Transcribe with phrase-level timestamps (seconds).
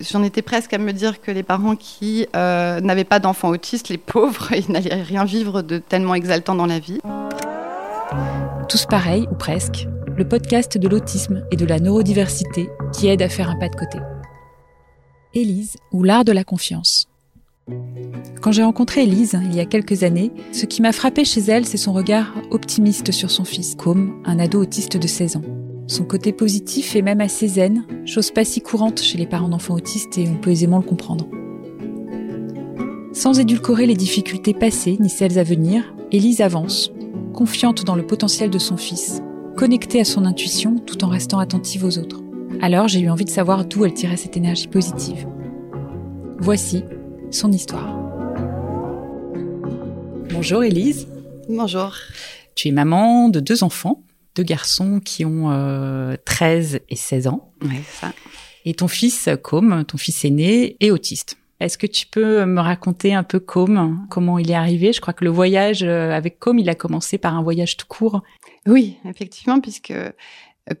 [0.00, 3.88] j'en étais presque à me dire que les parents qui euh, n'avaient pas d'enfants autistes,
[3.88, 7.00] les pauvres, ils n'allaient rien vivre de tellement exaltant dans la vie.
[8.68, 9.86] Tous pareils, ou presque,
[10.16, 13.76] le podcast de l'autisme et de la neurodiversité qui aide à faire un pas de
[13.76, 13.98] côté.
[15.34, 17.06] Élise, ou l'art de la confiance.
[18.40, 21.66] Quand j'ai rencontré Élise, il y a quelques années, ce qui m'a frappé chez elle,
[21.66, 25.69] c'est son regard optimiste sur son fils, comme un ado autiste de 16 ans.
[25.90, 29.74] Son côté positif est même assez zen, chose pas si courante chez les parents d'enfants
[29.74, 31.26] autistes et on peut aisément le comprendre.
[33.12, 36.92] Sans édulcorer les difficultés passées ni celles à venir, Élise avance,
[37.34, 39.20] confiante dans le potentiel de son fils,
[39.56, 42.22] connectée à son intuition tout en restant attentive aux autres.
[42.62, 45.26] Alors j'ai eu envie de savoir d'où elle tirait cette énergie positive.
[46.38, 46.84] Voici
[47.32, 47.98] son histoire.
[50.32, 51.08] Bonjour Élise.
[51.48, 51.96] Bonjour.
[52.54, 54.04] Tu es maman de deux enfants,
[54.40, 55.50] deux garçons qui ont
[56.24, 57.52] 13 euh, et 16 ans.
[57.62, 58.12] Ouais, ça.
[58.64, 61.36] Et ton fils, Com, ton fils aîné, est autiste.
[61.60, 64.94] Est-ce que tu peux me raconter un peu Com, comment il est arrivé?
[64.94, 67.86] Je crois que le voyage euh, avec Com, il a commencé par un voyage tout
[67.86, 68.22] court.
[68.66, 69.92] Oui, effectivement, puisque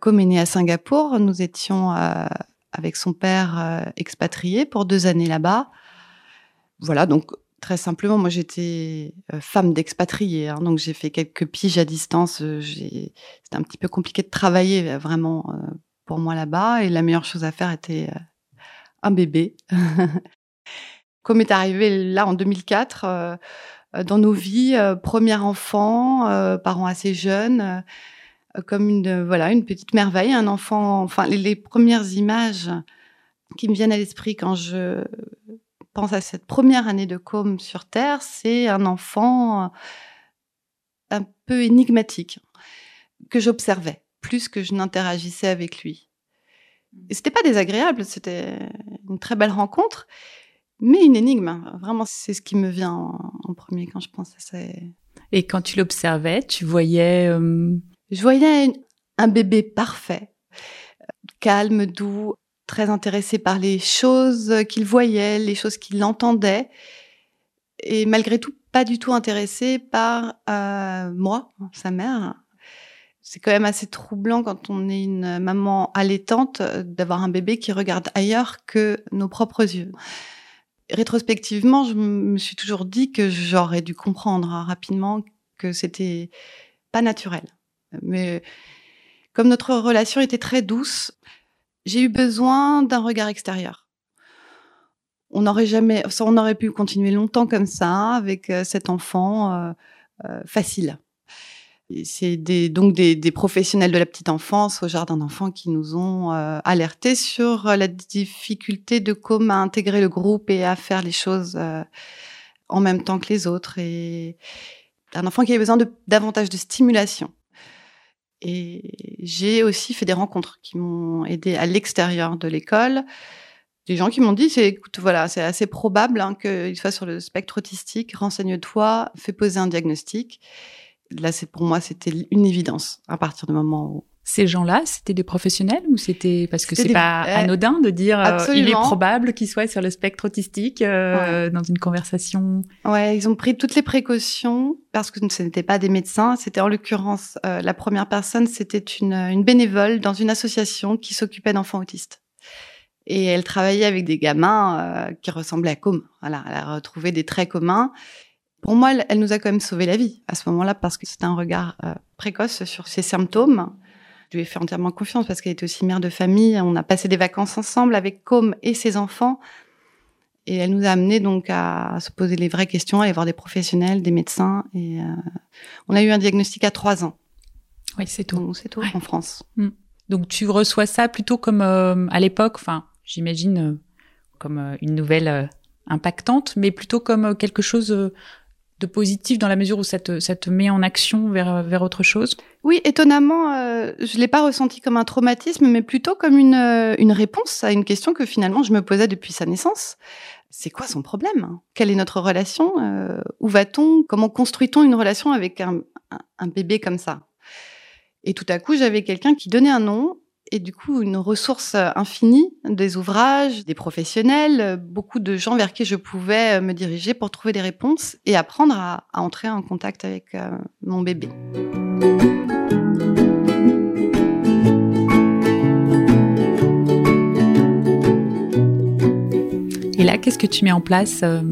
[0.00, 1.18] Com est né à Singapour.
[1.18, 2.24] Nous étions euh,
[2.72, 5.70] avec son père expatriés pour deux années là-bas.
[6.78, 11.78] Voilà, donc très simplement, moi j'étais euh, femme d'expatrié, hein, donc j'ai fait quelques piges
[11.78, 12.40] à distance.
[12.42, 15.52] Euh, C'était un petit peu compliqué de travailler euh, vraiment
[16.06, 18.08] pour moi là-bas, et la meilleure chose à faire était
[19.02, 19.56] un bébé.
[21.22, 23.38] Comme est arrivé là en 2004
[24.04, 26.24] dans nos vies, premier enfant,
[26.64, 27.84] parents assez jeunes,
[28.66, 31.02] comme une voilà une petite merveille, un enfant.
[31.02, 32.70] Enfin, les premières images
[33.58, 35.04] qui me viennent à l'esprit quand je
[35.92, 39.68] pense à cette première année de com sur Terre, c'est un enfant euh,
[41.10, 42.40] un peu énigmatique
[43.30, 46.10] que j'observais plus que je n'interagissais avec lui.
[47.10, 48.58] C'était pas désagréable, c'était
[49.08, 50.06] une très belle rencontre,
[50.80, 51.62] mais une énigme.
[51.80, 54.58] Vraiment, c'est ce qui me vient en, premier quand je pense à ça.
[55.32, 57.76] Et quand tu l'observais, tu voyais euh,
[58.10, 58.72] Je voyais
[59.18, 60.32] un bébé parfait,
[61.40, 62.34] calme, doux,
[62.70, 66.70] très intéressé par les choses qu'il voyait, les choses qu'il entendait,
[67.82, 72.36] et malgré tout pas du tout intéressé par euh, moi, sa mère.
[73.22, 77.72] C'est quand même assez troublant quand on est une maman allaitante d'avoir un bébé qui
[77.72, 79.90] regarde ailleurs que nos propres yeux.
[80.92, 85.24] Rétrospectivement, je me suis toujours dit que j'aurais dû comprendre hein, rapidement
[85.58, 86.30] que c'était
[86.92, 87.42] pas naturel.
[88.02, 88.42] Mais
[89.32, 91.10] comme notre relation était très douce,
[91.86, 93.86] j'ai eu besoin d'un regard extérieur.
[95.30, 99.72] On n'aurait jamais, on aurait pu continuer longtemps comme ça avec euh, cet enfant euh,
[100.24, 100.98] euh, facile.
[102.04, 107.16] C'est donc des, professionnels de la petite enfance au jardin d'enfants qui nous ont alertés
[107.16, 111.58] sur la difficulté de comment intégrer le groupe et à faire les choses
[112.68, 113.78] en même temps que les autres.
[113.78, 114.36] Et
[115.14, 117.32] un enfant qui avait besoin de davantage de stimulation.
[118.42, 123.04] Et j'ai aussi fait des rencontres qui m'ont aidé à l'extérieur de l'école.
[123.86, 127.06] Des gens qui m'ont dit, c'est, écoute, voilà, c'est assez probable hein, qu'il soit sur
[127.06, 128.16] le spectre autistique.
[128.16, 130.40] Renseigne-toi, fais poser un diagnostic.
[131.10, 135.12] Là, c'est pour moi, c'était une évidence à partir du moment où ces gens-là, c'était
[135.12, 138.72] des professionnels ou c'était parce que c'est pas euh, anodin de dire euh, il est
[138.72, 142.62] probable qu'il soit sur le spectre autistique euh, dans une conversation?
[142.84, 146.36] Ouais, ils ont pris toutes les précautions parce que ce n'étaient pas des médecins.
[146.36, 151.52] C'était en l'occurrence la première personne, c'était une, une bénévole dans une association qui s'occupait
[151.52, 152.22] d'enfants autistes.
[153.08, 156.02] Et elle travaillait avec des gamins qui ressemblaient à Com.
[156.20, 157.90] Voilà, elle a retrouvé des traits communs.
[158.62, 160.98] Pour moi, elle, elle, nous a quand même sauvé la vie à ce moment-là parce
[160.98, 161.76] que c'était un regard
[162.16, 163.74] précoce sur ses symptômes
[164.30, 166.60] je lui ai fait entièrement confiance parce qu'elle était aussi mère de famille.
[166.60, 169.40] On a passé des vacances ensemble avec Com et ses enfants.
[170.46, 173.26] Et elle nous a amené donc à se poser les vraies questions, à aller voir
[173.26, 174.64] des professionnels, des médecins.
[174.72, 175.04] Et euh,
[175.88, 177.16] on a eu un diagnostic à trois ans.
[177.98, 178.54] Oui, c'est tout.
[178.54, 179.42] C'est tout en France.
[179.56, 179.68] Mm.
[180.08, 183.80] Donc tu reçois ça plutôt comme euh, à l'époque, enfin, j'imagine euh,
[184.38, 185.50] comme une nouvelle
[185.88, 188.12] impactante, mais plutôt comme quelque chose
[188.80, 191.82] de positif dans la mesure où ça te, ça te met en action vers, vers
[191.82, 196.38] autre chose Oui, étonnamment, euh, je l'ai pas ressenti comme un traumatisme, mais plutôt comme
[196.38, 199.96] une, euh, une réponse à une question que finalement je me posais depuis sa naissance.
[200.50, 201.58] C'est quoi son problème?
[201.74, 202.72] Quelle est notre relation?
[202.80, 204.02] Euh, Où va-t-on?
[204.08, 205.82] Comment construit-on une relation avec un,
[206.38, 207.20] un bébé comme ça?
[208.24, 210.19] Et tout à coup, j'avais quelqu'un qui donnait un nom
[210.52, 215.84] et du coup une ressource infinie des ouvrages, des professionnels, beaucoup de gens vers qui
[215.84, 220.34] je pouvais me diriger pour trouver des réponses et apprendre à, entrer en contact avec
[220.34, 220.50] euh,
[220.82, 221.28] mon bébé.
[229.98, 231.42] Et là, qu'est-ce que tu mets en place euh,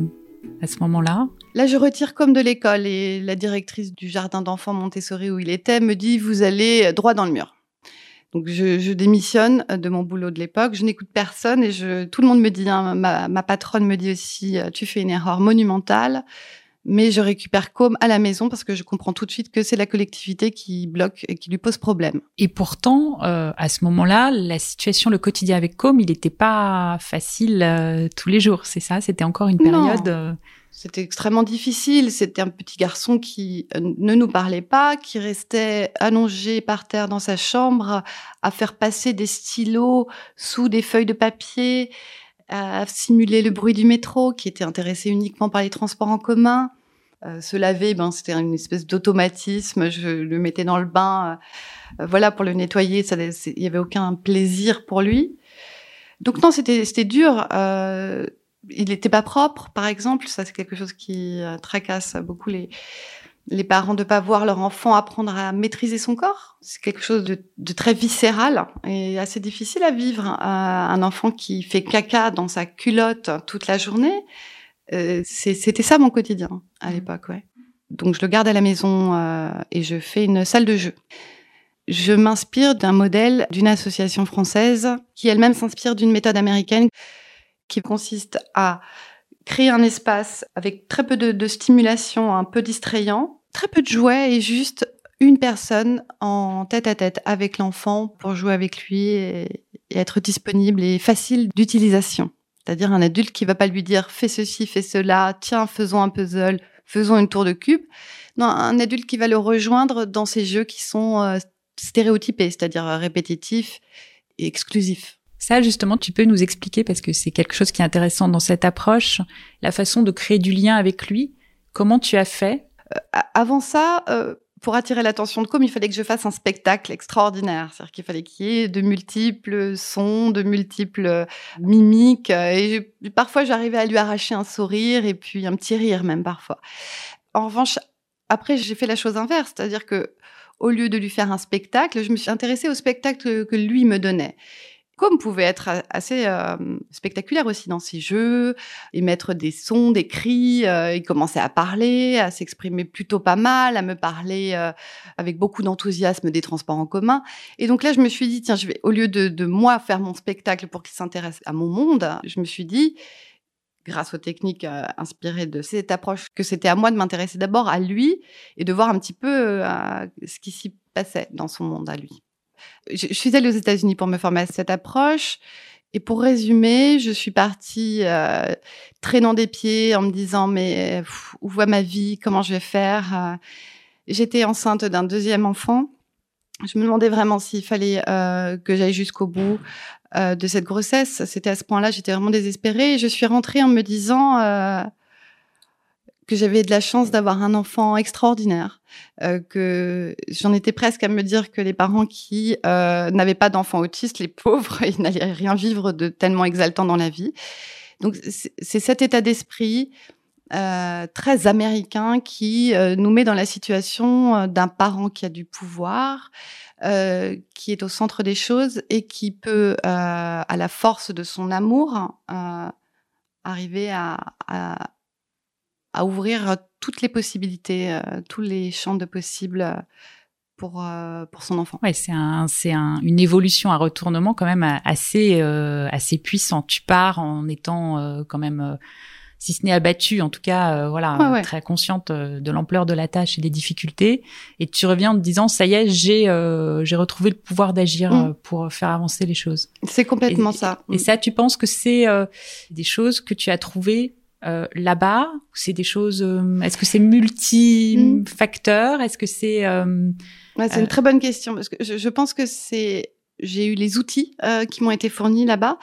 [0.62, 1.28] à ce moment-là?
[1.54, 5.50] Là, je retire comme de l'école et la directrice du jardin d'enfants Montessori où il
[5.50, 7.57] était me dit vous allez droit dans le mur.
[8.32, 12.28] Donc je, démissionne de mon boulot de l'époque, je n'écoute personne et je, tout le
[12.28, 16.24] monde me dit, hein, ma, ma, patronne me dit aussi, tu fais une erreur monumentale,
[16.88, 19.62] mais je récupère Com à la maison parce que je comprends tout de suite que
[19.62, 22.20] c'est la collectivité qui bloque et qui lui pose problème.
[22.38, 26.96] Et pourtant, euh, à ce moment-là, la situation, le quotidien avec Com, il n'était pas
[27.00, 29.00] facile euh, tous les jours, c'est ça?
[29.00, 30.08] C'était encore une période.
[30.08, 30.32] Euh,
[30.80, 32.12] c'était extrêmement difficile.
[32.12, 37.18] C'était un petit garçon qui ne nous parlait pas, qui restait allongé par terre dans
[37.18, 38.04] sa chambre
[38.42, 41.90] à faire passer des stylos sous des feuilles de papier,
[42.48, 46.70] à simuler le bruit du métro, qui était intéressé uniquement par les transports en commun.
[47.26, 49.90] Euh, se laver, ben c'était une espèce d'automatisme.
[49.90, 51.40] Je le mettais dans le bain,
[52.00, 53.04] euh, voilà, pour le nettoyer.
[53.04, 55.38] Il y avait aucun plaisir pour lui.
[56.20, 57.48] Donc non, c'était c'était dur.
[57.52, 58.26] Euh,
[58.70, 60.28] il n'était pas propre, par exemple.
[60.28, 62.68] Ça, c'est quelque chose qui euh, tracasse beaucoup les
[63.50, 66.58] les parents de pas voir leur enfant apprendre à maîtriser son corps.
[66.60, 70.26] C'est quelque chose de, de, très viscéral et assez difficile à vivre.
[70.40, 74.24] un enfant qui fait caca dans sa culotte toute la journée,
[74.92, 76.94] euh, c'était ça mon quotidien à mmh.
[76.94, 77.44] l'époque, ouais.
[77.90, 80.94] Donc je le garde à la maison euh, et je fais une salle de jeu.
[81.86, 86.88] Je m'inspire d'un modèle d'une association française qui elle-même s'inspire d'une méthode américaine
[87.68, 88.80] qui consiste à
[89.44, 94.34] créer un espace avec très peu de, stimulation, un peu distrayant, très peu de jouets
[94.34, 94.86] et juste
[95.20, 100.82] une personne en tête à tête avec l'enfant pour jouer avec lui et être disponible
[100.82, 102.30] et facile d'utilisation.
[102.58, 106.10] C'est-à-dire un adulte qui va pas lui dire fais ceci, fais cela, tiens, faisons un
[106.10, 107.80] puzzle, faisons une tour de cube.
[108.36, 111.38] Non, un adulte qui va le rejoindre dans ces jeux qui sont euh,
[111.80, 113.80] stéréotypés, c'est-à-dire répétitifs
[114.36, 115.17] et exclusifs.
[115.38, 118.40] Ça, justement, tu peux nous expliquer, parce que c'est quelque chose qui est intéressant dans
[118.40, 119.20] cette approche,
[119.62, 121.34] la façon de créer du lien avec lui.
[121.72, 122.66] Comment tu as fait?
[122.94, 124.04] Euh, Avant ça,
[124.60, 127.70] pour attirer l'attention de Com, il fallait que je fasse un spectacle extraordinaire.
[127.72, 131.26] C'est-à-dire qu'il fallait qu'il y ait de multiples sons, de multiples
[131.60, 132.30] mimiques.
[132.30, 136.60] Et parfois, j'arrivais à lui arracher un sourire et puis un petit rire même parfois.
[137.34, 137.78] En revanche,
[138.28, 139.52] après, j'ai fait la chose inverse.
[139.56, 140.14] C'est-à-dire que
[140.58, 143.84] au lieu de lui faire un spectacle, je me suis intéressée au spectacle que lui
[143.84, 144.36] me donnait.
[144.98, 146.56] Comme pouvait être assez euh,
[146.90, 148.56] spectaculaire aussi dans ses jeux,
[148.92, 150.66] émettre des sons, des cris.
[150.66, 154.72] Euh, il commençait à parler, à s'exprimer plutôt pas mal, à me parler euh,
[155.16, 157.22] avec beaucoup d'enthousiasme des transports en commun.
[157.58, 159.78] Et donc là, je me suis dit, tiens, je vais, au lieu de, de moi
[159.78, 162.96] faire mon spectacle pour qu'il s'intéresse à mon monde, je me suis dit,
[163.84, 164.66] grâce aux techniques
[164.96, 168.20] inspirées de cette approche, que c'était à moi de m'intéresser d'abord à lui
[168.56, 169.62] et de voir un petit peu
[170.26, 172.20] ce qui s'y passait dans son monde à lui
[172.90, 175.38] je, suis allée aux États-Unis pour me former à cette approche.
[175.94, 178.54] Et pour résumer, je suis partie euh,
[179.00, 181.02] traînant des pieds en me disant mais
[181.40, 182.18] où va ma vie?
[182.18, 183.16] Comment je vais faire?
[183.16, 183.36] Euh,
[184.06, 185.90] J'étais enceinte d'un deuxième enfant.
[186.64, 189.58] Je me demandais vraiment s'il fallait euh, que j'aille jusqu'au bout
[190.14, 191.26] de cette grossesse.
[191.26, 192.94] C'était à ce point-là, j'étais vraiment désespérée.
[192.94, 194.38] Et je suis rentrée en me disant
[196.28, 198.82] que j'avais de la chance d'avoir un enfant extraordinaire,
[199.22, 203.48] euh, que j'en étais presque à me dire que les parents qui euh, n'avaient pas
[203.48, 207.32] d'enfants autistes, les pauvres, ils n'allaient rien vivre de tellement exaltant dans la vie.
[208.00, 209.90] Donc c'est cet état d'esprit
[210.52, 216.30] euh, très américain qui nous met dans la situation d'un parent qui a du pouvoir,
[216.80, 222.20] qui est au centre des choses et qui peut, à la force de son amour,
[223.44, 224.90] arriver à, à
[225.92, 229.74] à ouvrir toutes les possibilités, euh, tous les champs de possibles euh,
[230.56, 231.78] pour euh, pour son enfant.
[231.82, 236.62] Ouais, c'est un c'est un, une évolution, un retournement quand même assez assez puissant.
[236.62, 238.78] Tu pars en étant quand même
[239.40, 243.38] si ce n'est abattu, en tout cas, voilà, très consciente de l'ampleur de la tâche
[243.38, 244.24] et des difficultés.
[244.58, 246.24] Et tu reviens en te disant, ça y est, j'ai
[246.82, 248.34] j'ai retrouvé le pouvoir d'agir mm.
[248.42, 249.68] pour faire avancer les choses.
[249.84, 250.82] C'est complètement ça.
[250.88, 252.06] Et, et, ça, tu penses que c'est
[252.72, 256.22] des choses que tu as trouvées euh, là-bas C'est des choses.
[256.22, 260.12] Euh, est-ce que c'est multi-facteurs Est-ce que c'est euh,
[260.56, 263.14] C'est une très bonne question parce que je, je pense que c'est.
[263.40, 264.36] J'ai eu les outils
[264.70, 265.78] qui m'ont été fournis là-bas,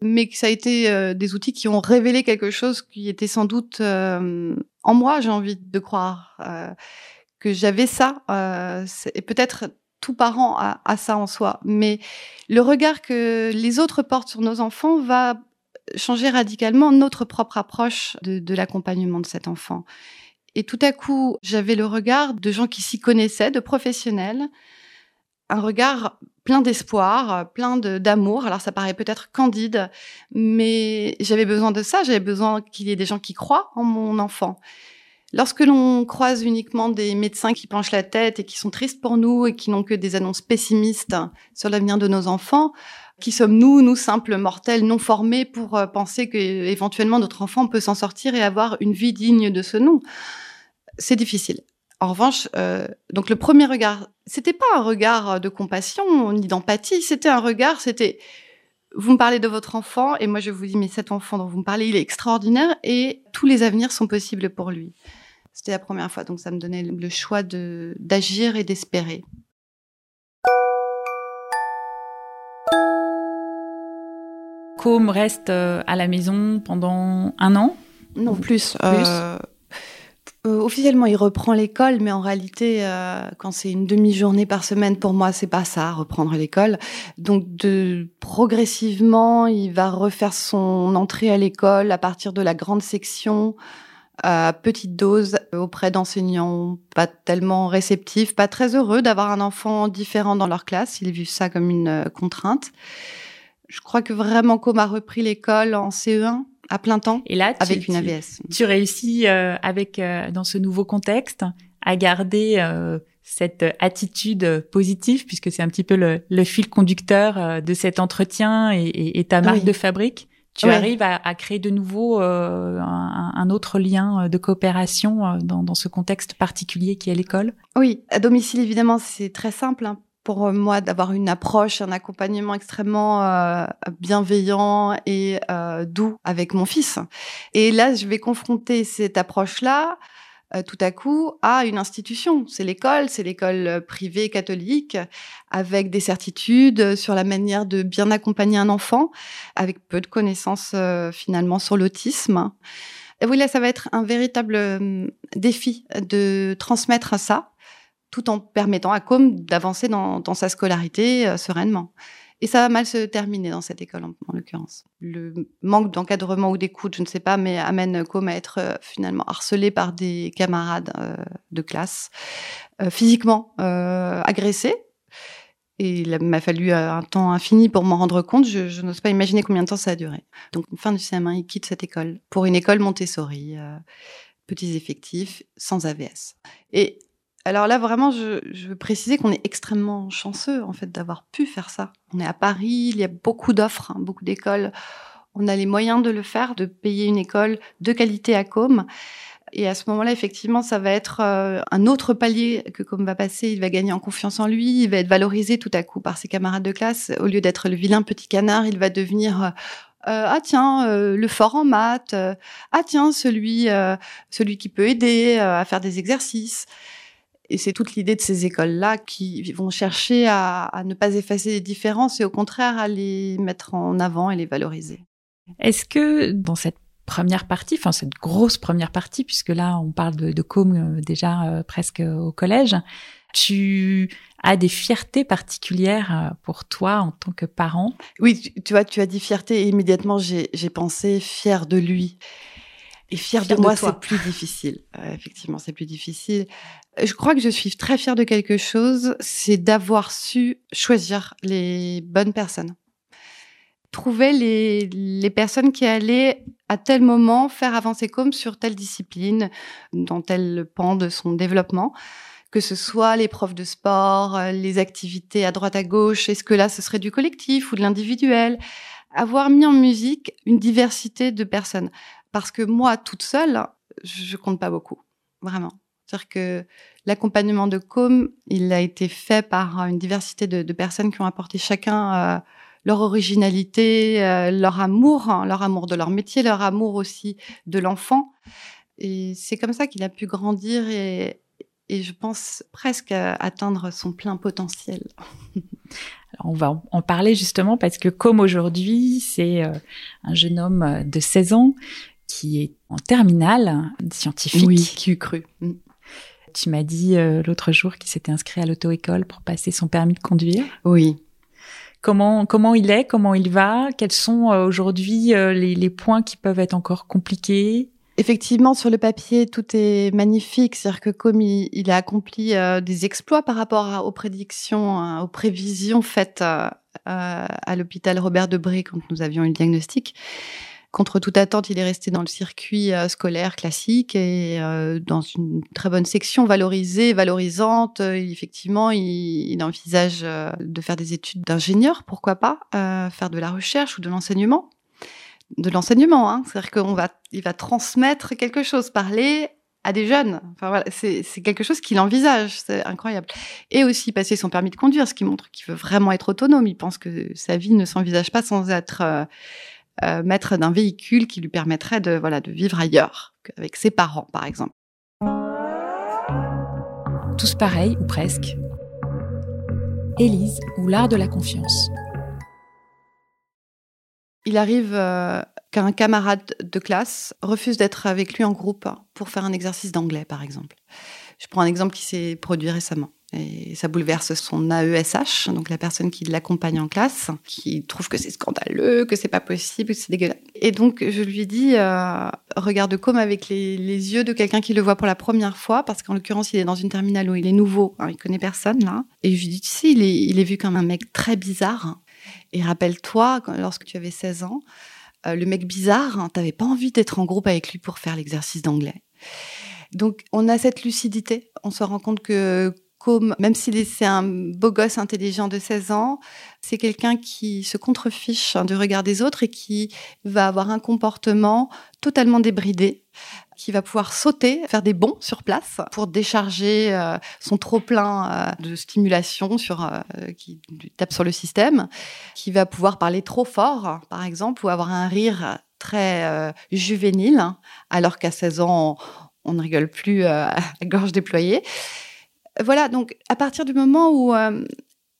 [0.00, 3.44] mais que ça a été des outils qui ont révélé quelque chose qui était sans
[3.44, 5.20] doute en moi.
[5.20, 6.40] J'ai envie de croire
[7.40, 8.22] que j'avais ça.
[9.16, 9.64] et peut-être
[10.00, 11.98] tout parent a, a ça en soi, mais
[12.48, 15.40] le regard que les autres portent sur nos enfants va
[15.96, 19.84] changer radicalement notre propre approche de, l'accompagnement de cet enfant.
[20.54, 24.48] Et tout à coup, j'avais le regard de gens qui s'y connaissaient, de professionnels,
[25.48, 28.46] un regard plein d'espoir, plein d'amour.
[28.46, 29.90] Alors ça paraît peut-être candide,
[30.30, 32.02] mais j'avais besoin de ça.
[32.04, 34.58] J'avais besoin qu'il y ait des gens qui croient en mon enfant.
[35.34, 39.16] Lorsque l'on croise uniquement des médecins qui penchent la tête et qui sont tristes pour
[39.16, 41.16] nous et qui n'ont que des annonces pessimistes
[41.54, 42.72] sur l'avenir de nos enfants,
[43.22, 47.80] qui sommes-nous, nous simples mortels non formés, pour euh, penser que éventuellement notre enfant peut
[47.80, 50.00] s'en sortir et avoir une vie digne de ce nom?
[50.98, 51.62] C'est difficile.
[52.00, 57.00] En revanche, euh, donc le premier regard, c'était pas un regard de compassion ni d'empathie,
[57.00, 58.18] c'était un regard, c'était
[58.94, 61.46] vous me parlez de votre enfant et moi je vous dis mais cet enfant dont
[61.46, 64.92] vous me parlez, il est extraordinaire et tous les avenirs sont possibles pour lui.
[65.52, 69.22] C'était la première fois, donc ça me donnait le choix d'agir et d'espérer.
[74.82, 77.76] Com reste euh, à la maison pendant un an?
[78.16, 78.76] Non, plus.
[78.82, 79.38] Euh,
[80.44, 84.96] euh, officiellement, il reprend l'école, mais en réalité, euh, quand c'est une demi-journée par semaine,
[84.96, 86.80] pour moi, c'est pas ça, reprendre l'école.
[87.16, 92.82] Donc, de progressivement, il va refaire son entrée à l'école à partir de la grande
[92.82, 93.54] section,
[94.24, 100.34] à petite dose, auprès d'enseignants pas tellement réceptifs, pas très heureux d'avoir un enfant différent
[100.34, 101.00] dans leur classe.
[101.02, 102.72] Ils vivent ça comme une contrainte.
[103.72, 107.54] Je crois que vraiment, comme a repris l'école en CE1, à plein temps et là,
[107.58, 108.42] avec une AVS.
[108.50, 111.46] Tu, réussis euh, avec euh, dans ce nouveau contexte
[111.80, 117.62] à garder euh, cette attitude positive puisque c'est un petit peu le, le fil conducteur
[117.62, 120.28] de cet entretien et, et, et ta marque de fabrique.
[120.54, 125.74] Tu arrives à, à, créer de nouveau un, un, autre lien de coopération dans, dans
[125.74, 127.54] ce contexte particulier qui est l'école?
[127.74, 129.86] Oui, à domicile évidemment c'est très simple.
[129.86, 133.66] Hein pour euh, moi d'avoir une approche, un accompagnement extrêmement euh,
[134.00, 136.98] bienveillant et euh, doux avec mon fils.
[137.54, 139.98] Et là, je vais confronter cette approche-là
[140.66, 142.46] tout à coup à une institution.
[142.46, 144.98] C'est l'école, c'est l'école privée catholique,
[145.50, 149.12] avec des certitudes sur la manière de bien accompagner un enfant,
[149.56, 150.74] avec peu de connaissances
[151.14, 152.52] finalement sur l'autisme.
[153.26, 154.58] Oui, là, ça va être un véritable
[155.34, 157.51] défi de transmettre ça
[158.12, 161.92] tout en permettant à Com d'avancer dans, sa scolarité euh, sereinement.
[162.40, 164.84] Et ça va mal se terminer dans cette école, en, l'occurrence.
[165.00, 168.74] Le manque d'encadrement ou d'écoute, je ne sais pas, mais amène Com à être euh,
[168.82, 171.16] finalement harcelé par des camarades euh,
[171.50, 172.10] de classe,
[172.90, 174.74] physiquement agressé.
[175.78, 178.44] Et il m'a fallu un temps infini pour m'en rendre compte.
[178.44, 180.24] Je, je n'ose pas imaginer combien de temps ça a duré.
[180.52, 183.54] Donc, fin du CM1, il quitte cette école pour une école Montessori,
[184.48, 186.34] petits effectifs, sans AVS.
[186.72, 186.98] Et
[187.44, 191.46] alors là, vraiment, je, je veux préciser qu'on est extrêmement chanceux, en fait, d'avoir pu
[191.46, 191.92] faire ça.
[192.14, 194.72] On est à Paris, il y a beaucoup d'offres, hein, beaucoup d'écoles.
[195.34, 198.86] On a les moyens de le faire, de payer une école de qualité à Com.
[199.52, 203.14] Et à ce moment-là, effectivement, ça va être euh, un autre palier que Com va
[203.16, 203.50] passer.
[203.50, 206.18] Il va gagner en confiance en lui, il va être valorisé tout à coup par
[206.18, 207.10] ses camarades de classe.
[207.18, 209.42] Au lieu d'être le vilain petit canard, il va devenir...
[209.42, 209.48] Euh,
[210.08, 212.12] euh ah tiens, le fort en maths.
[212.12, 213.68] ah tiens, celui,
[214.30, 216.66] celui qui peut aider à faire des exercices.
[217.52, 221.60] Et c'est toute l'idée de ces écoles-là qui vont chercher à, ne pas effacer les
[221.60, 225.04] différences et au contraire à les mettre en avant et les valoriser.
[225.58, 230.16] Est-ce que dans cette première partie, enfin cette grosse première partie, puisque là on parle
[230.16, 232.74] de, de com euh, déjà euh, presque au collège,
[233.34, 234.08] tu
[234.42, 237.92] as des fiertés particulières euh, pour toi en tant que parent?
[238.18, 242.16] Oui, tu, vois, tu as dit fierté et immédiatement j'ai pensé fier de lui.
[243.10, 244.84] Et fier, de, moi, c'est plus difficile.
[245.12, 246.46] effectivement, c'est plus difficile.
[247.00, 252.02] Je crois que je suis très fière de quelque chose, c'est d'avoir su choisir les
[252.02, 252.74] bonnes personnes.
[253.92, 259.50] Trouver les, les personnes qui allaient à tel moment faire avancer comme sur telle discipline,
[259.92, 261.94] dans tel pan de son développement,
[262.50, 266.54] que ce soit les profs de sport, les activités à droite à gauche, est-ce que
[266.54, 268.58] là ce serait du collectif ou de l'individuel?
[269.14, 271.90] Avoir mis en musique une diversité de personnes.
[272.32, 273.66] Parce que moi, toute seule,
[274.04, 275.02] je compte pas beaucoup.
[275.42, 275.81] Vraiment.
[276.12, 276.66] C'est-à-dire que
[277.06, 281.24] l'accompagnement de Com, il a été fait par une diversité de, de personnes qui ont
[281.24, 282.38] apporté chacun euh,
[282.84, 287.78] leur originalité, euh, leur amour, hein, leur amour de leur métier, leur amour aussi de
[287.78, 288.32] l'enfant.
[288.98, 291.40] Et c'est comme ça qu'il a pu grandir et,
[291.88, 295.02] et je pense presque atteindre son plein potentiel.
[296.34, 299.72] Alors on va en parler justement parce que comme aujourd'hui, c'est euh,
[300.24, 301.74] un jeune homme de 16 ans
[302.32, 304.66] qui est en terminale scientifique.
[304.66, 305.44] Oui, qui eût cru.
[306.52, 310.14] Tu m'as dit euh, l'autre jour qu'il s'était inscrit à l'auto-école pour passer son permis
[310.14, 310.64] de conduire.
[310.84, 311.16] Oui.
[312.00, 316.22] Comment comment il est Comment il va Quels sont euh, aujourd'hui euh, les, les, points
[316.22, 317.90] qui peuvent être encore compliqués?
[318.18, 320.74] Effectivement, sur le papier, tout est magnifique.
[320.74, 326.02] C'est-à-dire que comme il, a accompli des exploits par rapport aux prédictions, euh, aux prévisions
[326.02, 330.14] faites à l'hôpital Robert Debré quand nous avions eu le diagnostic,
[330.92, 334.60] contre toute attente, il est resté dans le circuit scolaire classique et
[335.04, 338.00] dans une très bonne section valorisée, valorisante.
[338.00, 344.00] effectivement, il, envisage de faire des études d'ingénieur, pourquoi pas, faire de la recherche ou
[344.02, 344.70] de l'enseignement
[345.58, 346.30] de l'enseignement.
[346.30, 346.42] Hein.
[346.46, 349.48] C'est-à-dire qu'on va, il va transmettre quelque chose, parler
[349.84, 350.40] à des jeunes.
[350.54, 353.26] Enfin voilà, c'est quelque chose qu'il envisage, c'est incroyable.
[353.70, 356.66] Et aussi passer son permis de conduire, ce qui montre qu'il veut vraiment être autonome.
[356.66, 359.24] Il pense que sa vie ne s'envisage pas sans être euh,
[360.02, 364.28] euh, maître d'un véhicule qui lui permettrait de voilà de vivre ailleurs, avec ses parents
[364.32, 364.72] par exemple.
[367.38, 368.56] Tous pareils ou presque.
[370.18, 371.88] Élise ou l'art de la confiance.
[374.44, 379.44] Il arrive euh, qu'un camarade de classe refuse d'être avec lui en groupe pour faire
[379.44, 380.76] un exercice d'anglais, par exemple.
[381.38, 383.10] Je prends un exemple qui s'est produit récemment.
[383.34, 388.18] Et ça bouleverse son AESH, donc la personne qui l'accompagne en classe, qui trouve que
[388.18, 390.36] c'est scandaleux, que c'est pas possible, que c'est dégueulasse.
[390.54, 394.82] Et donc je lui dis, euh, regarde comme avec les, yeux de quelqu'un qui le
[394.82, 397.46] voit pour la première fois, parce qu'en l'occurrence il est dans une terminale où il
[397.46, 399.04] est nouveau, hein, il connaît personne là.
[399.22, 402.00] Et je lui dis, tu sais, il est, vu comme un mec très bizarre.
[402.52, 404.60] Et rappelle-toi, lorsque tu avais 16 ans,
[405.26, 408.16] euh, le mec bizarre, hein, t'avais pas envie d'être en groupe avec lui pour faire
[408.16, 409.02] l'exercice d'anglais.
[409.92, 411.50] Donc, on a cette lucidité.
[411.64, 412.74] On se rend compte que
[413.38, 416.18] même s'il c'est un beau gosse intelligent de 16 ans,
[416.60, 419.92] c'est quelqu'un qui se contrefiche hein, du regard des autres et qui
[420.24, 421.68] va avoir un comportement
[422.00, 423.04] totalement débridé,
[423.56, 428.30] qui va pouvoir sauter, faire des bonds sur place pour décharger euh, son trop plein
[428.30, 430.60] euh, de stimulation sur euh, qui
[430.96, 431.88] tape sur le système,
[432.34, 437.44] qui va pouvoir parler trop fort, par exemple, ou avoir un rire très juvénile,
[437.90, 438.96] alors qu'à 16 ans
[439.44, 440.54] on, ne rigole plus à
[440.84, 441.64] gorge déployée.
[442.64, 444.32] Voilà, donc à partir du moment où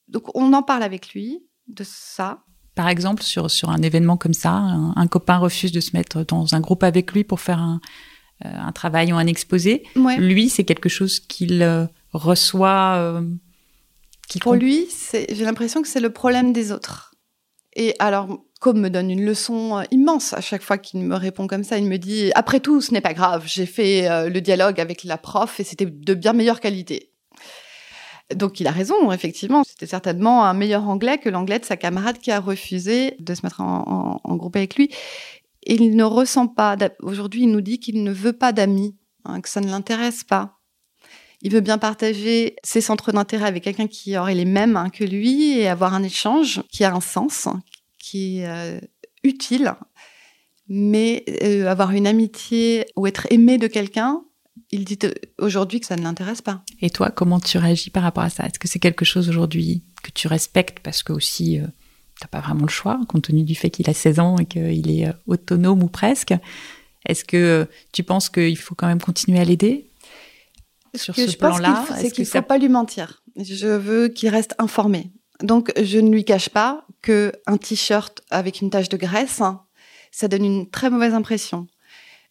[0.08, 2.44] donc on en parle avec lui de ça,
[2.74, 6.54] par exemple, sur, sur un événement comme ça, un, copain refuse de se mettre dans
[6.54, 7.80] un groupe avec lui pour faire un,
[8.44, 9.84] euh, un travail ou un exposé.
[10.16, 12.96] Lui, c'est quelque chose qu'il euh, reçoit.
[12.96, 13.22] Euh,
[14.40, 17.14] pour lui, j'ai l'impression que c'est le problème des autres.
[17.74, 21.64] Et alors, comme me donne une leçon immense à chaque fois qu'il me répond comme
[21.64, 23.44] ça, il me dit après tout, ce n'est pas grave.
[23.46, 27.11] J'ai fait le dialogue avec la prof et c'était de bien meilleure qualité.
[28.34, 29.64] Donc il a raison, effectivement.
[29.64, 33.40] C'était certainement un meilleur anglais que l'anglais de sa camarade qui a refusé de se
[33.44, 34.90] mettre en, groupe avec lui.
[35.64, 39.48] Il ne ressent pas, aujourd'hui il nous dit qu'il ne veut pas d'amis, hein, que
[39.48, 40.58] ça ne l'intéresse pas.
[41.42, 45.04] Il veut bien partager ses centres d'intérêt avec quelqu'un qui aurait les mêmes hein, que
[45.04, 47.48] lui et avoir un échange qui a un sens,
[47.98, 48.80] qui est euh,
[49.24, 49.74] utile.
[50.68, 54.22] Mais euh, avoir une amitié ou être aimé de quelqu'un,
[54.72, 54.98] il dit
[55.38, 56.64] aujourd'hui que ça ne l'intéresse pas.
[56.80, 58.44] Et toi, comment tu réagis par rapport à ça?
[58.46, 61.68] Est-ce que c'est quelque chose aujourd'hui que tu respectes parce que aussi tu euh,
[62.20, 64.90] t'as pas vraiment le choix, compte tenu du fait qu'il a 16 ans et qu'il
[64.90, 66.34] est euh, autonome ou presque?
[67.06, 69.90] Est-ce que euh, tu penses qu'il faut quand même continuer à l'aider?
[70.94, 73.22] Sur ce, plan-là C'est qu'il ne faut pas lui mentir.
[73.36, 75.10] Je veux qu'il reste informé.
[75.42, 79.62] Donc, je ne lui cache pas que un t-shirt avec une tache de graisse, hein,
[80.10, 81.66] ça donne une très mauvaise impression.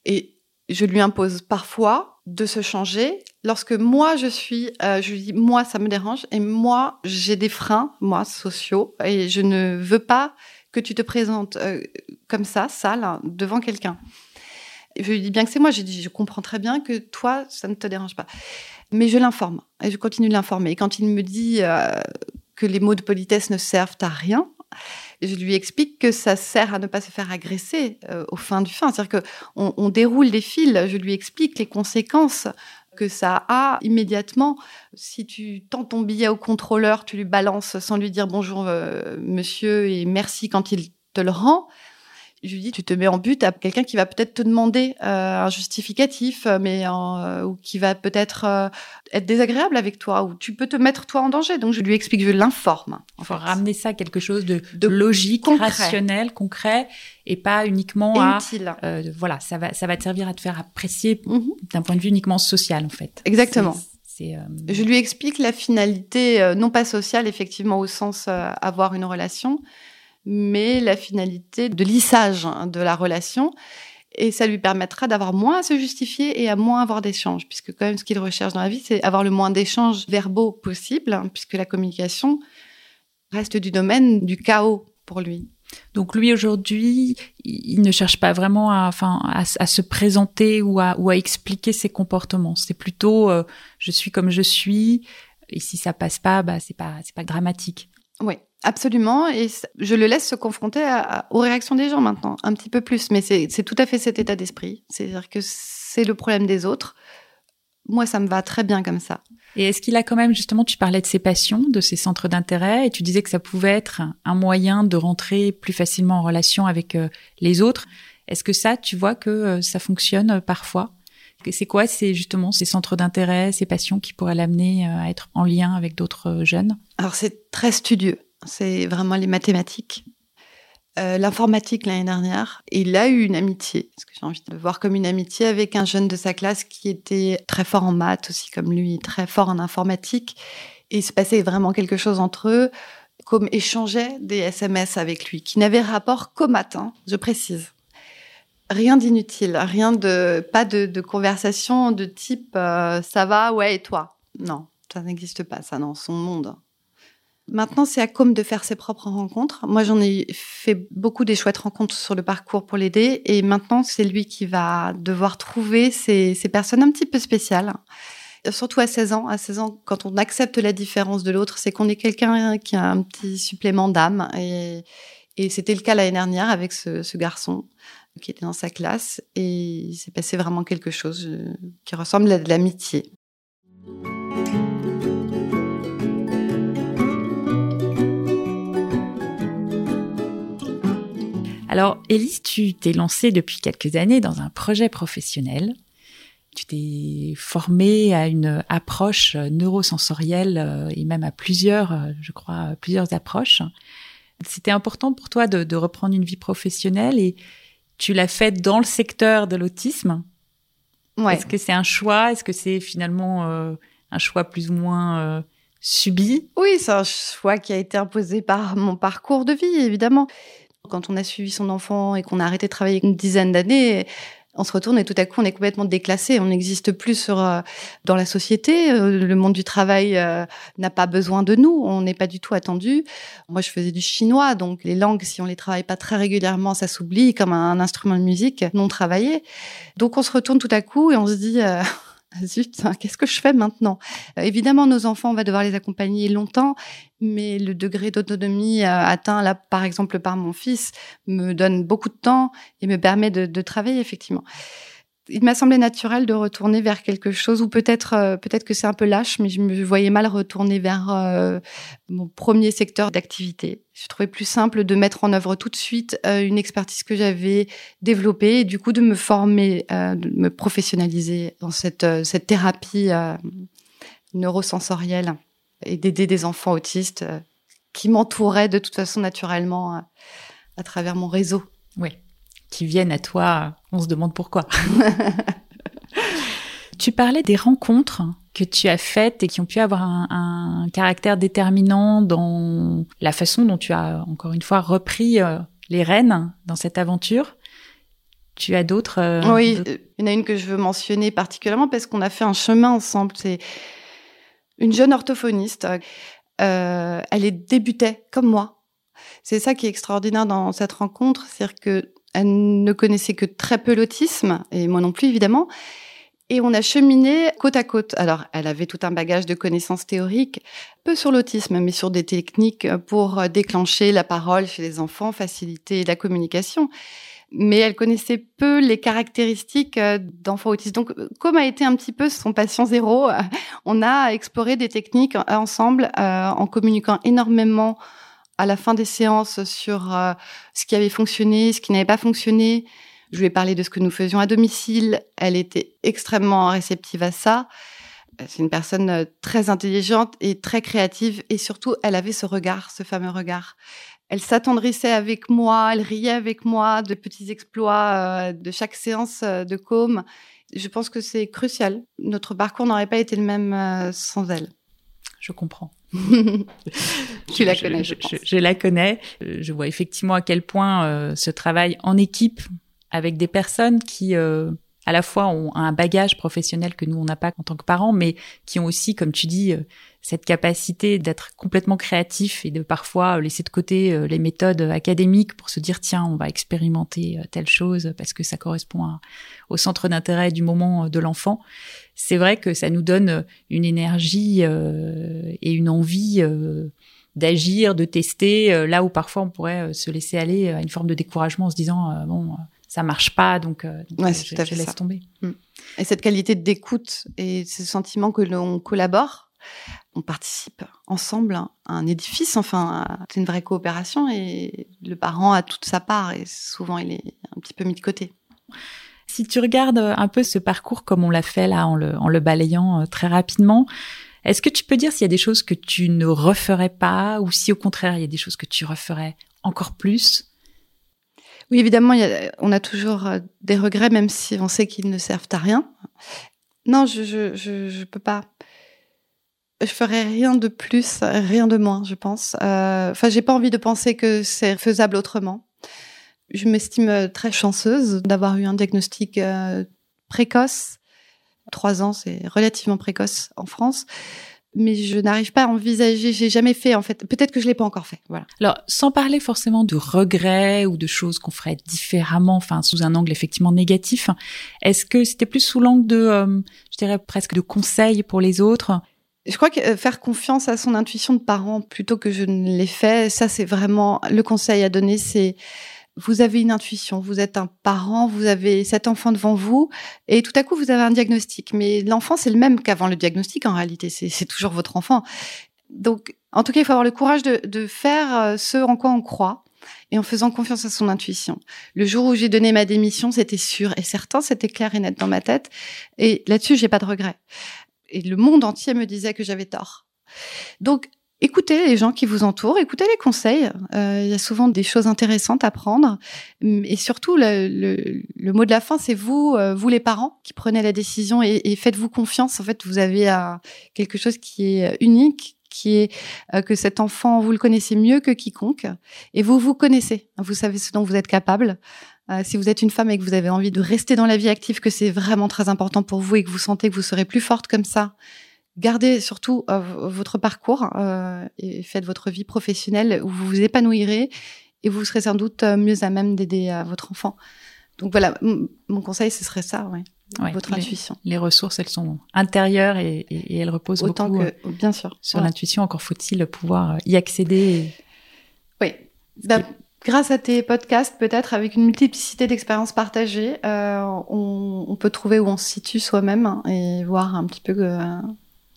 [0.06, 0.38] Et
[0.74, 3.24] je lui impose parfois de se changer.
[3.44, 7.36] Lorsque moi je suis, euh, je lui dis moi ça me dérange et moi j'ai
[7.36, 10.36] des freins, moi sociaux et je ne veux pas
[10.72, 11.82] que tu te présentes euh,
[12.28, 13.98] comme ça, sale, hein, devant quelqu'un.
[15.00, 15.72] Je lui dis bien que c'est moi.
[15.72, 18.28] J'ai dit je comprends très bien que toi ça ne te dérange pas,
[18.92, 20.72] mais je l'informe et je continue de l'informer.
[20.72, 21.92] Et quand il me dit euh,
[22.56, 24.48] que les mots de politesse ne servent à rien,
[25.22, 28.62] je lui explique que ça sert à ne pas se faire agresser euh, au fin
[28.62, 28.92] du fin.
[28.92, 32.48] C'est-à-dire qu'on on déroule des fils, je lui explique les conséquences
[32.96, 34.58] que ça a immédiatement.
[34.94, 39.18] Si tu tends ton billet au contrôleur, tu lui balances sans lui dire bonjour euh,
[39.20, 41.68] monsieur et merci quand il te le rend,
[42.44, 44.96] je lui dis, tu te mets en but à quelqu'un qui va peut-être te demander
[45.04, 48.70] euh, un justificatif, euh, mais euh, ou qui va peut-être euh,
[49.14, 51.60] être désagréable avec toi, ou tu peux te mettre toi en danger.
[51.60, 53.00] Donc je lui explique, je l'informe.
[53.20, 56.88] Il faut ramener ça à quelque chose de, de logique, rationnel, concret,
[57.28, 58.74] et pas uniquement à utile.
[59.18, 61.52] voilà, ça va, ça va te servir à te faire apprécier mhm.
[61.72, 63.22] d'un point de vue uniquement social en fait.
[63.26, 63.76] Exactement.
[64.20, 69.60] Je lui explique la finalité, non pas sociale, effectivement, au sens avoir une relation,
[70.26, 73.54] mais la finalité de lissage hein, de la relation.
[74.14, 77.74] Et ça lui permettra d'avoir moins à se justifier et à moins avoir d'échanges, puisque
[77.74, 81.14] quand même ce qu'il recherche dans la vie, c'est avoir le moins d'échanges verbaux possible,
[81.14, 82.40] hein, puisque la communication
[83.32, 85.50] reste du domaine du chaos pour lui.
[85.94, 91.00] Donc lui aujourd'hui, il ne cherche pas vraiment à, enfin, à, se présenter ou à,
[91.00, 92.56] ou à expliquer ses comportements.
[92.56, 93.44] C'est plutôt euh,
[93.78, 95.08] je suis comme je suis
[95.50, 97.90] et si ça passe pas, bah c'est pas c'est pas dramatique.
[98.20, 99.28] Oui, absolument.
[99.28, 99.48] Et
[99.78, 100.84] je le laisse se confronter
[101.30, 103.12] aux réactions des gens maintenant, un petit peu plus.
[103.12, 104.84] Mais c'est tout à fait cet état d'esprit.
[104.90, 106.96] C'est-à-dire que c'est le problème des autres.
[107.88, 109.22] Moi, ça me va très bien comme ça.
[109.56, 112.28] Et est-ce qu'il a quand même, justement, tu parlais de ses passions, de ses centres
[112.28, 116.22] d'intérêt, et tu disais que ça pouvait être un moyen de rentrer plus facilement en
[116.22, 117.88] relation avec euh, les autres.
[118.28, 120.94] Est-ce que ça, tu vois que euh, ça fonctionne euh, parfois?
[121.50, 125.44] C'est quoi, c'est justement ces centres d'intérêt, ces passions qui pourraient l'amener à être en
[125.44, 126.78] lien avec d'autres jeunes?
[127.00, 128.20] Alors c'est très studieux.
[128.46, 130.06] C'est vraiment les mathématiques.
[131.00, 132.64] Euh, l'informatique l'année dernière.
[132.70, 135.78] Il a eu une amitié, parce que j'ai envie de voir comme une amitié avec
[135.78, 139.26] un jeune de sa classe qui était très fort en maths aussi, comme lui, très
[139.26, 140.36] fort en informatique.
[140.90, 142.72] Et il se passait vraiment quelque chose entre eux,
[143.26, 147.72] comme échangeait des SMS avec lui, qui n'avaient rapport qu'au matin, je précise.
[148.70, 154.18] Rien d'inutile, rien de, pas de, conversation de type euh, ça va, ouais, et toi?
[154.40, 156.56] Non, ça n'existe pas, ça, dans son monde.
[157.52, 159.68] Maintenant, c'est à Com de faire ses propres rencontres.
[159.68, 163.22] Moi, j'en ai fait beaucoup des chouettes rencontres sur le parcours pour l'aider.
[163.26, 167.74] Et maintenant, c'est lui qui va devoir trouver ces, personnes un petit peu spéciales.
[168.50, 169.28] Surtout à 16 ans.
[169.28, 172.78] À 16 ans, quand on accepte la différence de l'autre, c'est qu'on est quelqu'un qui
[172.78, 174.30] a un petit supplément d'âme.
[174.40, 174.84] Et,
[175.50, 177.66] c'était le cas l'année dernière avec ce, ce, garçon
[178.22, 179.22] qui était dans sa classe.
[179.36, 183.12] Et il s'est passé vraiment quelque chose euh, qui ressemble à de l'amitié.
[191.72, 195.74] Alors, Élise, tu t'es lancée depuis quelques années dans un projet professionnel.
[196.54, 202.76] Tu t'es formée à une approche neurosensorielle euh, et même à plusieurs, euh, je crois,
[202.82, 203.62] plusieurs approches.
[204.46, 207.38] C'était important pour toi de, reprendre une vie professionnelle et
[207.98, 210.26] tu l'as fait dans le secteur de l'autisme.
[211.18, 211.36] Ouais.
[211.36, 212.34] Est-ce que c'est un choix?
[212.34, 213.76] Est-ce que c'est finalement euh,
[214.12, 215.42] un choix plus ou moins
[215.80, 216.50] subi?
[216.58, 220.28] Oui, c'est un choix qui a été imposé par mon parcours de vie, évidemment.
[220.90, 224.06] Quand on a suivi son enfant et qu'on a arrêté de travailler une dizaine d'années,
[224.54, 227.40] on se retourne et tout à coup on est complètement déclassé, on n'existe plus sur
[227.40, 227.62] euh,
[228.04, 230.46] dans la société, euh, le monde du travail euh,
[230.78, 233.06] n'a pas besoin de nous, on n'est pas du tout attendu.
[233.48, 236.74] Moi je faisais du chinois donc les langues si on les travaille pas très régulièrement,
[236.74, 239.44] ça s'oublie comme un, instrument de musique non travaillé.
[239.98, 241.84] Donc on se retourne tout à coup et on se dit ah,
[242.46, 244.00] zut, hein, qu'est-ce que je fais maintenant?
[244.38, 246.76] Euh, Évidemment, nos enfants, on va devoir les accompagner longtemps,
[247.20, 250.92] mais le degré d'autonomie euh, atteint là, par exemple, par mon fils,
[251.28, 254.44] me donne beaucoup de temps et me permet de travailler effectivement
[255.30, 258.88] il m'a semblé naturel de retourner vers quelque chose, ou peut-être euh, peut-être que c'est
[258.88, 261.60] un peu lâche, mais je me voyais mal retourner vers euh,
[262.10, 263.84] mon premier secteur d'activité.
[263.94, 267.16] Je trouvais plus simple de mettre en œuvre tout de suite euh, une expertise que
[267.16, 267.68] j'avais
[268.02, 273.10] développée, et du coup de me former, de me professionnaliser dans cette, cette thérapie
[274.34, 275.36] neurosensorielle
[275.86, 277.26] et d'aider des enfants autistes
[277.94, 280.04] qui m'entouraient de toute façon naturellement
[280.78, 281.64] à travers mon réseau.
[281.98, 282.21] Oui
[282.72, 284.64] qui viennent à toi, on se demande pourquoi.
[286.98, 291.38] tu parlais des rencontres que tu as faites et qui ont pu avoir un, caractère
[291.38, 296.76] déterminant dans la façon dont tu as, encore une fois, repris euh, les rênes dans
[296.76, 297.58] cette aventure.
[298.56, 301.88] Tu as d'autres euh, Oui, il y en a une que je veux mentionner particulièrement
[301.88, 303.34] parce qu'on a fait un chemin ensemble.
[303.38, 303.60] C'est
[304.78, 305.88] une jeune orthophoniste.
[306.62, 308.84] Euh, elle est débutait comme moi.
[309.44, 313.78] C'est ça qui est extraordinaire dans cette rencontre, c'est-à-dire que elle ne connaissait que très
[313.78, 315.68] peu l'autisme, et moi non plus évidemment.
[316.50, 318.14] Et on a cheminé côte à côte.
[318.18, 320.62] Alors, elle avait tout un bagage de connaissances théoriques,
[321.06, 326.04] peu sur l'autisme, mais sur des techniques pour déclencher la parole chez les enfants, faciliter
[326.04, 326.90] la communication.
[327.54, 329.98] Mais elle connaissait peu les caractéristiques
[330.44, 330.94] d'enfants autistes.
[330.94, 333.30] Donc, comme a été un petit peu son patient zéro,
[333.86, 337.98] on a exploré des techniques ensemble euh, en communiquant énormément
[338.62, 340.34] à la fin des séances sur euh,
[340.76, 342.86] ce qui avait fonctionné, ce qui n'avait pas fonctionné.
[343.32, 345.24] Je lui ai parlé de ce que nous faisions à domicile.
[345.36, 347.68] Elle était extrêmement réceptive à ça.
[348.48, 352.92] C'est une personne euh, très intelligente et très créative et surtout, elle avait ce regard,
[352.92, 353.78] ce fameux regard.
[354.30, 359.42] Elle s'attendrissait avec moi, elle riait avec moi de petits exploits euh, de chaque séance
[359.42, 360.24] de com.
[360.76, 362.04] Je pense que c'est crucial.
[362.20, 364.70] Notre parcours n'aurait pas été le même sans elle.
[365.40, 365.90] Je comprends.
[367.54, 369.20] tu la connais, je, je, la connais.
[369.44, 372.62] Euh, je vois effectivement à quel point euh, ce travail en équipe
[373.12, 374.72] avec des personnes qui euh,
[375.06, 377.84] à la fois ont un bagage professionnel que nous on n'a pas en tant que
[377.84, 378.36] parents, mais
[378.66, 379.82] qui ont aussi, comme tu dis, euh,
[380.22, 385.58] cette capacité d'être complètement créatif et de parfois laisser de côté euh, les méthodes académiques
[385.58, 389.18] pour se dire tiens on va expérimenter euh, telle chose parce que ça correspond
[389.70, 391.60] au centre d'intérêt du moment de l'enfant.
[392.14, 396.44] C'est vrai que ça nous donne une énergie et une envie
[397.36, 401.16] d'agir, de tester, là où parfois on pourrait se laisser aller à une forme de
[401.16, 402.58] découragement en se disant bon
[402.92, 405.22] ça marche pas, donc, euh, donc ouais, je, je laisse tomber.
[405.42, 405.52] Mm.
[405.98, 409.50] Et cette qualité d'écoute et ce sentiment que l'on collabore,
[410.14, 415.64] on participe ensemble à un édifice, enfin, c'est une vraie coopération et le parent a
[415.64, 418.34] toute sa part et souvent il est un petit peu mis de côté.
[419.26, 422.28] Si tu regardes un peu ce parcours comme on l'a fait là en le, en
[422.28, 423.86] le balayant euh, très rapidement,
[424.44, 427.40] est-ce que tu peux dire s'il y a des choses que tu ne referais pas
[427.40, 430.51] ou si au contraire il y a des choses que tu referais encore plus
[431.72, 432.14] oui, évidemment,
[432.60, 435.90] on a toujours euh, des regrets, même si on sait qu'ils ne servent à rien.
[436.86, 438.44] Non, je je, je, je peux pas.
[439.82, 442.56] Je ferai rien de plus, rien de moins, je pense.
[442.62, 445.68] Euh, enfin, j'ai pas envie de penser que c'est faisable autrement.
[446.54, 449.86] Je m'estime très chanceuse d'avoir eu un diagnostic euh,
[450.28, 450.98] précoce.
[451.72, 454.06] Trois ans, c'est relativement précoce en France
[454.74, 457.26] mais je n'arrive pas à envisager, j'ai jamais fait en fait.
[457.28, 458.20] Peut-être que je l'ai pas encore fait.
[458.30, 458.46] Voilà.
[458.60, 463.16] Alors, sans parler forcément de regrets ou de choses qu'on ferait différemment, enfin sous un
[463.16, 464.30] angle effectivement négatif,
[464.82, 468.62] est-ce que c'était plus sous l'angle de, euh, je dirais presque de conseils pour les
[468.62, 469.02] autres?
[469.46, 472.78] Je crois que euh, faire confiance à son intuition de parent plutôt que je ne
[472.78, 475.56] l'ai fait, ça c'est vraiment le conseil à donner, c'est
[476.18, 479.90] vous avez une intuition, vous êtes un parent, vous avez cet enfant devant vous,
[480.28, 481.74] et tout à coup vous avez un diagnostic.
[481.74, 485.24] Mais l'enfant c'est le même qu'avant le diagnostic en réalité, c'est toujours votre enfant.
[485.90, 489.12] Donc, en tout cas, il faut avoir le courage de, faire euh, ce en quoi
[489.12, 489.64] on croit
[490.12, 491.60] et en faisant confiance à son intuition.
[491.96, 495.18] Le jour où j'ai donné ma démission, c'était sûr et certain, c'était clair et net
[495.18, 495.70] dans ma tête.
[496.18, 497.36] Et là-dessus, j'ai pas de regret.
[498.10, 500.06] Et le monde entier me disait que j'avais tort.
[500.82, 501.10] Donc,
[501.42, 503.70] écoutez les gens qui vous entourent, écoutez les conseils.
[503.96, 506.18] Euh, il y a souvent des choses intéressantes à prendre.
[506.62, 510.40] Et surtout, le, le, le mot de la fin, c'est vous, euh, vous les parents,
[510.44, 512.60] qui prenez la décision et, et faites-vous confiance.
[512.60, 513.56] En fait, vous avez euh,
[513.94, 516.14] quelque chose qui est unique, qui est
[516.54, 518.86] euh, que cet enfant, vous le connaissez mieux que quiconque,
[519.34, 520.30] et vous vous connaissez.
[520.38, 521.80] Vous savez ce dont vous êtes capable.
[522.30, 524.38] Euh, si vous êtes une femme et que vous avez envie de rester dans la
[524.38, 527.02] vie active, que c'est vraiment très important pour vous et que vous sentez que vous
[527.02, 528.16] serez plus forte comme ça,
[528.78, 534.30] gardez surtout euh, votre parcours euh, et faites votre vie professionnelle où vous vous épanouirez
[534.84, 537.36] et vous serez sans doute euh, mieux à même d'aider votre enfant.
[537.98, 540.52] Donc voilà, mon conseil, ce serait ça, ouais.
[540.54, 541.16] votre intuition.
[541.24, 545.40] Les ressources, elles sont intérieures et, et, elles reposent Autant beaucoup que, bien sûr, sur
[545.40, 545.84] l'intuition.
[545.84, 547.94] Encore faut-il pouvoir y accéder.
[548.80, 548.94] Oui.
[549.44, 549.60] Bah,
[550.04, 555.40] grâce à tes podcasts, peut-être avec une multiplicité d'expériences partagées, euh, on, on, peut trouver
[555.40, 557.76] où on se situe soi-même et voir un petit peu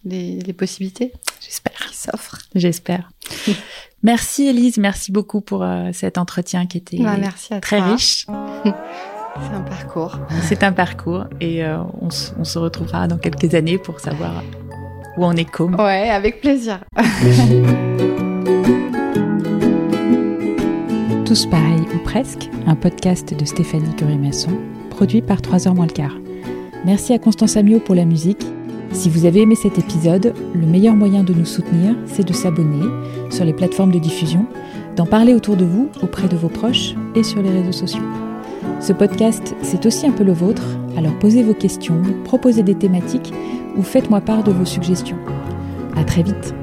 [0.04, 2.38] les, les possibilités, j'espère, qui s'offrent.
[2.54, 3.10] J'espère.
[4.02, 7.92] merci Elise, merci beaucoup pour euh, cet entretien qui était bah, merci à très toi.
[7.92, 8.26] riche.
[9.36, 10.18] C'est un parcours.
[10.42, 14.44] C'est un parcours et euh, on, on, se retrouvera dans quelques années pour savoir
[15.16, 15.74] où on est comme.
[15.74, 16.78] Ouais, avec plaisir.
[21.26, 24.56] Tous pareils ou presque, un podcast de Stéphanie Curie-Masson,
[24.90, 26.14] produit par 3h moins le quart.
[26.84, 28.46] Merci à Constance Amiot pour la musique
[28.94, 32.86] si vous avez aimé cet épisode, le meilleur moyen de nous soutenir, c'est de s'abonner
[33.28, 34.46] sur les plateformes de diffusion,
[34.96, 38.04] d'en parler autour de vous, auprès de vos proches et sur les réseaux sociaux.
[38.80, 40.64] Ce podcast, c'est aussi un peu le vôtre,
[40.96, 43.32] alors posez vos questions, proposez des thématiques
[43.76, 45.18] ou faites-moi part de vos suggestions.
[45.96, 46.54] À très vite!